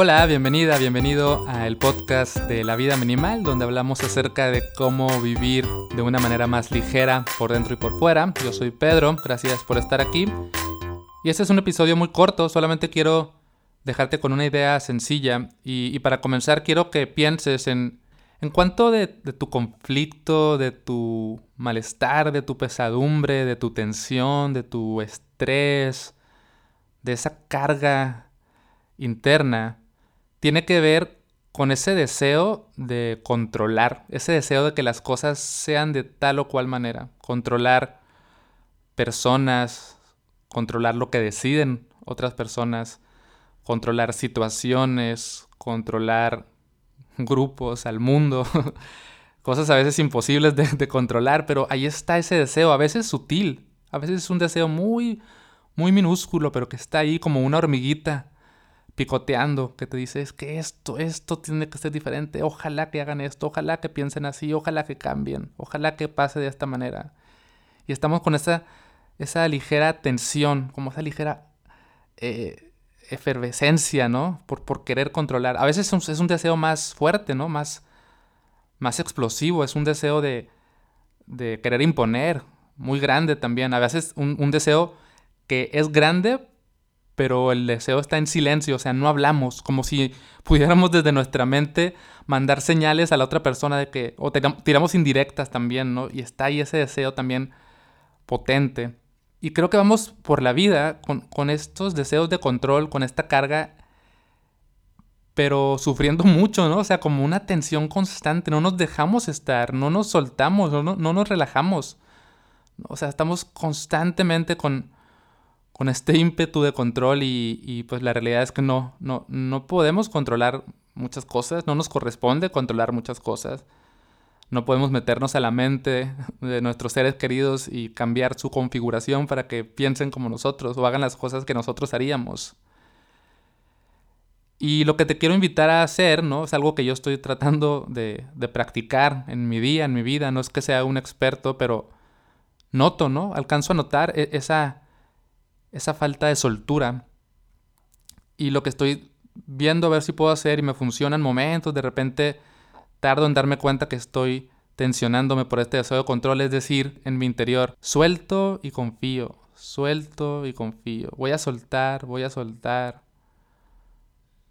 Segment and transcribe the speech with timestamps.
[0.00, 5.66] Hola, bienvenida, bienvenido al podcast de La Vida Minimal, donde hablamos acerca de cómo vivir
[5.96, 8.32] de una manera más ligera por dentro y por fuera.
[8.44, 10.26] Yo soy Pedro, gracias por estar aquí.
[11.24, 13.32] Y este es un episodio muy corto, solamente quiero
[13.82, 17.98] dejarte con una idea sencilla y, para comenzar quiero que pienses en,
[18.40, 24.54] en cuánto de, de tu conflicto, de tu malestar, de tu pesadumbre, de tu tensión,
[24.54, 26.14] de tu estrés,
[27.02, 28.30] de esa carga
[28.96, 29.80] interna
[30.40, 31.18] tiene que ver
[31.52, 36.48] con ese deseo de controlar, ese deseo de que las cosas sean de tal o
[36.48, 38.00] cual manera, controlar
[38.94, 39.98] personas,
[40.48, 43.00] controlar lo que deciden otras personas,
[43.64, 46.46] controlar situaciones, controlar
[47.16, 48.46] grupos, al mundo,
[49.42, 53.98] cosas a veces imposibles de, controlar, pero ahí está ese deseo, a veces sutil, a
[53.98, 55.20] veces es un deseo muy,
[55.74, 58.30] muy minúsculo, pero que está ahí como una hormiguita
[58.98, 63.20] picoteando, que te dice, es que esto, esto tiene que ser diferente, ojalá que hagan
[63.20, 67.14] esto, ojalá que piensen así, ojalá que cambien, ojalá que pase de esta manera.
[67.86, 68.64] Y estamos con esa,
[69.20, 71.46] esa ligera tensión, como esa ligera
[72.16, 72.72] eh,
[73.08, 74.42] efervescencia, ¿no?
[74.46, 75.58] Por, por, querer controlar.
[75.58, 77.48] A veces es un, deseo más fuerte, ¿no?
[77.48, 77.84] Más,
[78.80, 80.50] más explosivo, es un deseo de,
[81.26, 82.42] de querer imponer,
[82.76, 83.74] muy grande también.
[83.74, 84.96] A veces un, un deseo
[85.46, 86.47] que es grande,
[87.18, 91.46] pero el deseo está en silencio, o sea, no hablamos, como si pudiéramos desde nuestra
[91.46, 96.08] mente mandar señales a la otra persona de que, o tiramos indirectas también, ¿no?
[96.12, 97.50] Y está ahí ese deseo también
[98.24, 99.00] potente.
[99.40, 103.74] Y creo que vamos por la vida con, estos deseos de control, con esta carga,
[105.34, 106.78] pero sufriendo mucho, ¿no?
[106.78, 111.12] O sea, como una tensión constante, no nos dejamos estar, no nos soltamos, no, no
[111.12, 111.98] nos relajamos.
[112.88, 114.92] O sea, estamos constantemente con,
[115.78, 120.08] con este ímpetu de control y, pues la realidad es que no, no, no podemos
[120.08, 123.64] controlar muchas cosas, no nos corresponde controlar muchas cosas.
[124.50, 129.46] No podemos meternos a la mente de nuestros seres queridos y cambiar su configuración para
[129.46, 132.56] que piensen como nosotros o hagan las cosas que nosotros haríamos.
[134.58, 136.42] Y lo que te quiero invitar a hacer, ¿no?
[136.42, 140.32] Es algo que yo estoy tratando de, de practicar en mi día, en mi vida.
[140.32, 141.88] No es que sea un experto, pero
[142.72, 143.32] noto, ¿no?
[143.34, 144.87] Alcanzo a notar e, esa,
[145.72, 147.06] esa falta de soltura.
[148.36, 149.10] Y lo que estoy
[149.46, 152.40] viendo a ver si puedo hacer y me funciona en momentos, de repente
[153.00, 157.18] tardo en darme cuenta que estoy tensionándome por este deseo de control, es decir, en
[157.18, 161.10] mi interior, suelto y confío, suelto y confío.
[161.16, 163.02] Voy a soltar, voy a soltar.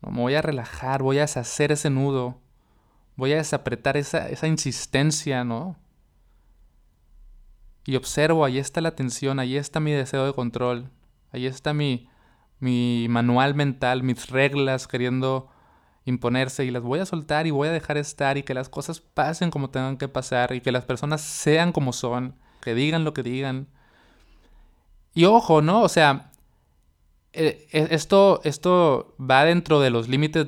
[0.02, 2.42] Me voy a relajar, voy a deshacer ese nudo,
[3.16, 5.78] voy a desapretar esa, esa insistencia, ¿no?
[7.86, 10.92] Y observo, ahí está la tensión, ahí está mi deseo de control.
[11.32, 12.08] Ahí está mi,
[12.60, 15.50] mi manual mental, mis reglas queriendo
[16.06, 19.02] imponerse y las voy a soltar y voy a dejar estar y que las cosas
[19.02, 23.14] pasen como tengan que pasar y que las personas sean como son, que digan lo
[23.14, 23.68] que digan.
[25.14, 25.82] Y ojo, ¿no?
[25.82, 26.32] O sea,
[27.34, 30.48] eh, eh, esto, esto va dentro de los límites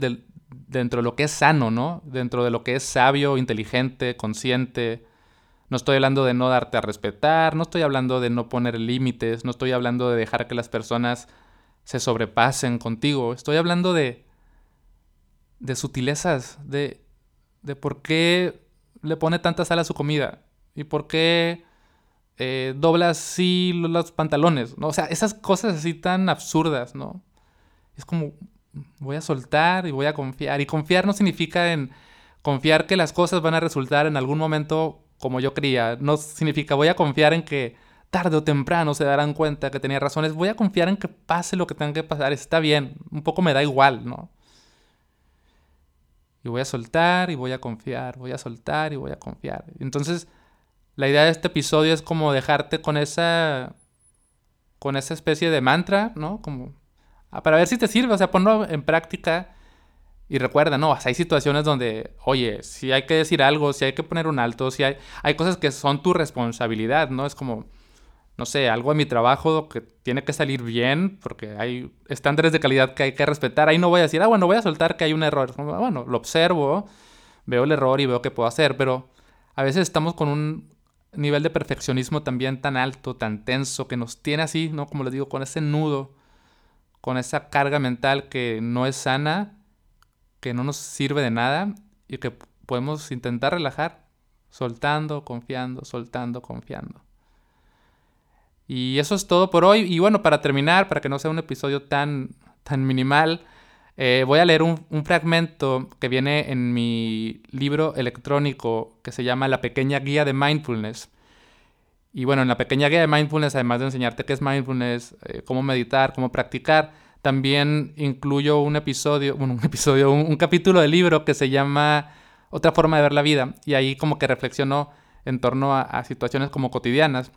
[0.49, 2.01] dentro de lo que es sano, ¿no?
[2.05, 5.05] Dentro de lo que es sabio, inteligente, consciente,
[5.69, 9.45] no estoy hablando de no darte a respetar, no estoy hablando de no poner límites,
[9.45, 11.27] no estoy hablando de dejar que las personas
[11.83, 13.33] se sobrepasen contigo.
[13.33, 14.25] Estoy hablando de
[15.59, 17.05] de sutilezas, de
[17.61, 18.65] de por qué
[19.01, 20.41] le pone tanta sal a su comida
[20.75, 21.65] y por qué
[22.37, 24.87] eh, dobla así los pantalones, ¿no?
[24.87, 27.21] O sea, esas cosas así tan absurdas, ¿no?
[27.97, 28.33] Es como
[28.99, 30.61] voy a soltar y voy a confiar.
[30.61, 31.91] Y confiar no significa en
[32.41, 35.97] confiar que las cosas van a resultar en algún momento como yo creía.
[35.99, 37.75] No significa voy a confiar en que
[38.09, 40.33] tarde o temprano se darán cuenta que tenía razones.
[40.33, 42.33] Voy a confiar en que pase lo que tenga que pasar.
[42.33, 42.95] Está bien.
[43.11, 44.29] Un poco me da igual, ¿no?
[46.43, 48.17] Y voy a soltar y voy a confiar.
[48.17, 49.65] Voy a soltar y voy a confiar.
[49.79, 50.27] Entonces,
[50.95, 53.75] la idea de este episodio es como dejarte con esa.
[54.79, 56.41] con esa especie de mantra, ¿no?
[56.41, 56.73] Como.
[57.31, 58.13] Ah, para ver si te sirve.
[58.13, 59.53] O sea, ponlo en práctica
[60.29, 64.03] y recuerda, no, hay situaciones donde, oye, si hay que decir algo, si hay que
[64.03, 67.25] poner un alto, si hay, hay cosas que son tu responsabilidad, ¿no?
[67.25, 67.65] Es como,
[68.37, 72.59] no sé, algo en mi trabajo que tiene que salir bien, porque hay estándares de
[72.59, 73.69] calidad que hay que respetar.
[73.69, 75.51] Ahí no voy a decir, ah, bueno, voy a soltar que hay un error.
[75.57, 76.87] Bueno, lo observo,
[77.47, 79.09] veo el error y veo qué puedo hacer, pero
[79.55, 80.69] a veces estamos con un
[81.11, 84.85] nivel de perfeccionismo también tan alto, tan tenso, que nos tiene así, ¿no?
[84.85, 86.13] Como les digo, con ese nudo,
[87.01, 89.58] con esa carga mental que no es sana
[90.39, 91.75] que no nos sirve de nada
[92.07, 92.31] y que
[92.65, 94.05] podemos intentar relajar,
[94.49, 97.01] soltando, confiando, soltando, confiando.
[98.67, 99.81] Y eso es todo por hoy.
[99.81, 102.29] Y bueno, para terminar, para que no sea un episodio tan,
[102.63, 103.45] tan minimal,
[104.01, 109.49] Eh, voy a leer un, fragmento que viene en mi libro electrónico que se llama
[109.49, 111.09] La pequeña guía de mindfulness.
[112.13, 115.43] Y bueno, en la pequeña guía de mindfulness, además de enseñarte qué es mindfulness, eh,
[115.45, 121.25] cómo meditar, cómo practicar, también incluyo un episodio, bueno, un episodio, un, capítulo del libro
[121.25, 122.11] que se llama
[122.49, 123.55] Otra forma de ver la vida.
[123.65, 124.91] Y ahí como que reflexionó
[125.25, 127.31] en torno a, situaciones como cotidianas.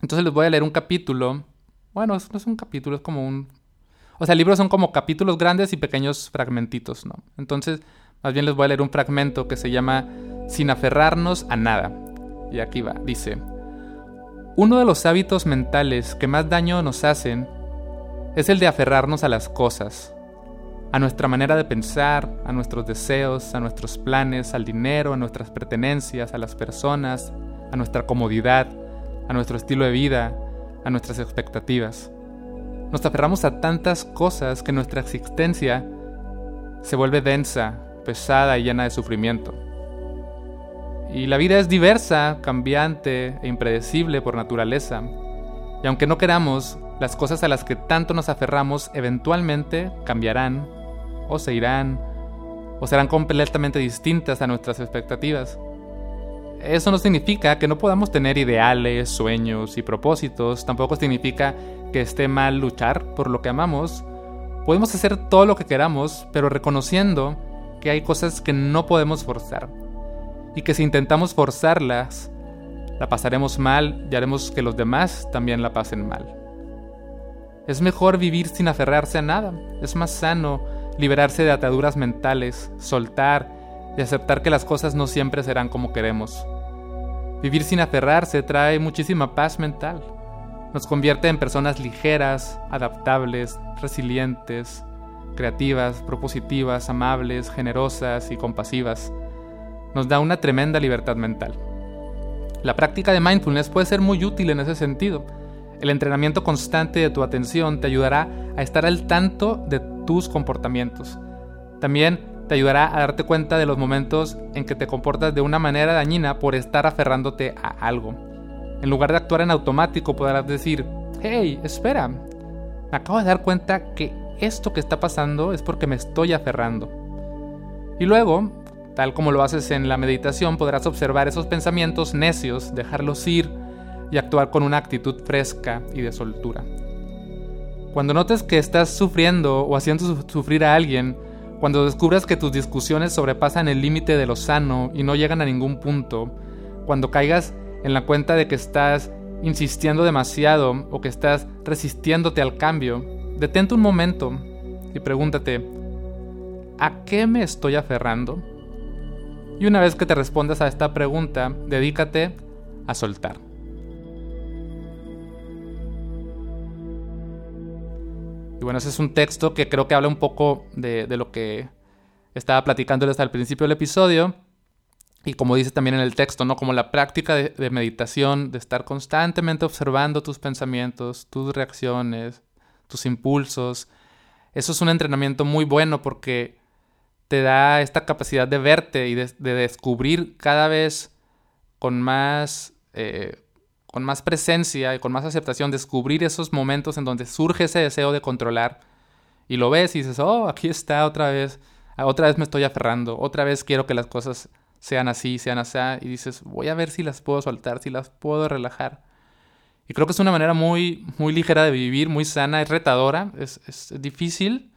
[0.00, 1.44] Entonces les voy a leer un capítulo.
[1.92, 3.48] Bueno, no es un capítulo, es como un...
[4.18, 7.14] O sea, libros son como capítulos grandes y pequeños fragmentitos, ¿no?
[7.36, 7.80] Entonces,
[8.22, 10.08] más bien les voy a leer un fragmento que se llama
[10.48, 11.92] Sin aferrarnos a nada.
[12.52, 13.38] Y aquí va, dice,
[14.54, 17.48] uno de los hábitos mentales que más daño nos hacen
[18.34, 20.14] es el de aferrarnos a las cosas,
[20.90, 25.50] a nuestra manera de pensar, a nuestros deseos, a nuestros planes, al dinero, a nuestras
[25.50, 27.32] pertenencias, a las personas,
[27.70, 28.68] a nuestra comodidad,
[29.28, 30.34] a nuestro estilo de vida,
[30.84, 32.10] a nuestras expectativas.
[32.90, 35.84] Nos aferramos a tantas cosas que nuestra existencia
[36.82, 39.54] se vuelve densa, pesada y llena de sufrimiento.
[41.12, 45.02] Y la vida es diversa, cambiante e impredecible por naturaleza.
[45.82, 50.68] Y aunque no queramos, las cosas a las que tanto nos aferramos eventualmente cambiarán
[51.28, 52.00] o se irán
[52.78, 55.58] o serán completamente distintas a nuestras expectativas.
[56.62, 61.56] Eso no significa que no podamos tener ideales, sueños y propósitos, tampoco significa
[61.92, 64.04] que esté mal luchar por lo que amamos.
[64.64, 67.36] Podemos hacer todo lo que queramos, pero reconociendo
[67.80, 69.68] que hay cosas que no podemos forzar
[70.54, 72.30] y que si intentamos forzarlas,
[73.00, 76.41] la pasaremos mal y haremos que los demás también la pasen mal.
[77.72, 80.60] Es mejor vivir sin aferrarse a nada, es más sano
[80.98, 83.48] liberarse de ataduras mentales, soltar
[83.96, 86.44] y aceptar que las cosas no siempre serán como queremos.
[87.40, 90.04] Vivir sin aferrarse trae muchísima paz mental.
[90.74, 94.84] Nos convierte en personas ligeras, adaptables, resilientes,
[95.34, 99.10] creativas, propositivas, amables, generosas y compasivas.
[99.94, 101.54] Nos da una tremenda libertad mental.
[102.62, 105.24] La práctica de mindfulness puede ser muy útil en ese sentido.
[105.82, 111.18] El entrenamiento constante de tu atención te ayudará a estar al tanto de tus comportamientos.
[111.80, 115.58] También te ayudará a darte cuenta de los momentos en que te comportas de una
[115.58, 118.14] manera dañina por estar aferrándote a algo.
[118.80, 120.86] En lugar de actuar en automático podrás decir,
[121.20, 125.96] hey, espera, me acabo de dar cuenta que esto que está pasando es porque me
[125.96, 126.88] estoy aferrando.
[127.98, 128.52] Y luego,
[128.94, 133.61] tal como lo haces en la meditación, podrás observar esos pensamientos necios, dejarlos ir
[134.12, 136.62] y actuar con una actitud fresca y de soltura.
[137.92, 141.16] Cuando notes que estás sufriendo o haciendo sufrir a alguien,
[141.60, 145.44] cuando descubras que tus discusiones sobrepasan el límite de lo sano y no llegan a
[145.44, 146.30] ningún punto,
[146.86, 147.54] cuando caigas
[147.84, 149.10] en la cuenta de que estás
[149.42, 153.04] insistiendo demasiado o que estás resistiéndote al cambio,
[153.38, 154.38] detente un momento
[154.94, 155.66] y pregúntate,
[156.78, 158.42] ¿a qué me estoy aferrando?
[159.58, 162.36] Y una vez que te respondas a esta pregunta, dedícate
[162.86, 163.51] a soltar.
[168.62, 171.68] Y bueno, ese es un texto que creo que habla un poco de, lo que
[172.32, 174.36] estaba platicándoles al principio del episodio.
[175.24, 176.54] Y como dice también en el texto, ¿no?
[176.54, 182.40] Como la práctica de, de, meditación, de estar constantemente observando tus pensamientos, tus reacciones,
[182.86, 183.88] tus impulsos.
[184.54, 186.56] Eso es un entrenamiento muy bueno porque
[187.26, 191.10] te da esta capacidad de verte y de, descubrir cada vez
[191.80, 193.42] con más eh,
[193.92, 198.10] con más presencia y con más aceptación, descubrir esos momentos en donde surge ese deseo
[198.10, 198.80] de controlar
[199.48, 201.60] y lo ves y dices, oh, aquí está otra vez,
[201.98, 205.58] ah, otra vez me estoy aferrando, otra vez quiero que las cosas sean así, sean
[205.58, 209.04] así, y dices, voy a ver si las puedo soltar, si las puedo relajar.
[209.86, 213.30] Y creo que es una manera muy, muy ligera de vivir, muy sana, es retadora,
[213.38, 214.72] es, es difícil.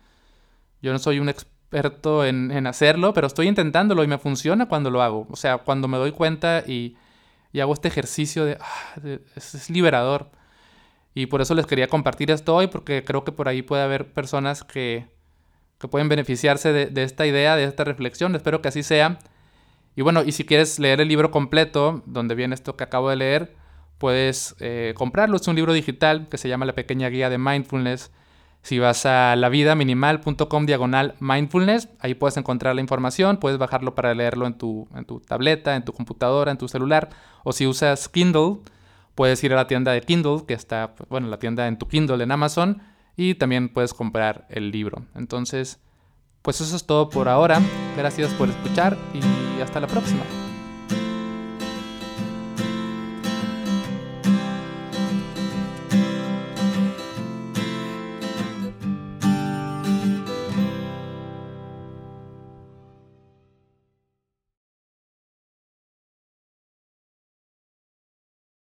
[0.82, 4.92] Yo no soy un experto en, en hacerlo, pero estoy intentándolo y me funciona cuando
[4.92, 5.26] lo hago.
[5.30, 6.98] O sea, cuando me doy cuenta y
[7.56, 10.30] y hago este ejercicio ah, de, es, liberador.
[11.14, 14.12] Y por eso les quería compartir esto hoy, porque creo que por ahí puede haber
[14.12, 15.08] personas que,
[15.80, 18.36] que pueden beneficiarse de, esta idea, de esta reflexión.
[18.36, 19.20] Espero que así sea.
[19.96, 23.16] Y bueno, y si quieres leer el libro completo, donde viene esto que acabo de
[23.16, 23.56] leer,
[24.00, 25.38] puedes eh, comprarlo.
[25.38, 28.12] Es un libro digital que se llama La pequeña guía de mindfulness
[28.66, 34.48] si vas a lavidaminimal.com diagonal mindfulness, ahí puedes encontrar la información, puedes bajarlo para leerlo
[34.48, 37.10] en tu, en tu tableta, en tu computadora, en tu celular,
[37.44, 38.62] o si usas Kindle,
[39.14, 42.24] puedes ir a la tienda de Kindle, que está, bueno, la tienda en tu Kindle
[42.24, 42.82] en Amazon,
[43.16, 45.06] y también puedes comprar el libro.
[45.14, 45.80] Entonces,
[46.42, 47.62] pues eso es todo por ahora.
[47.96, 50.24] Gracias por escuchar y hasta la próxima.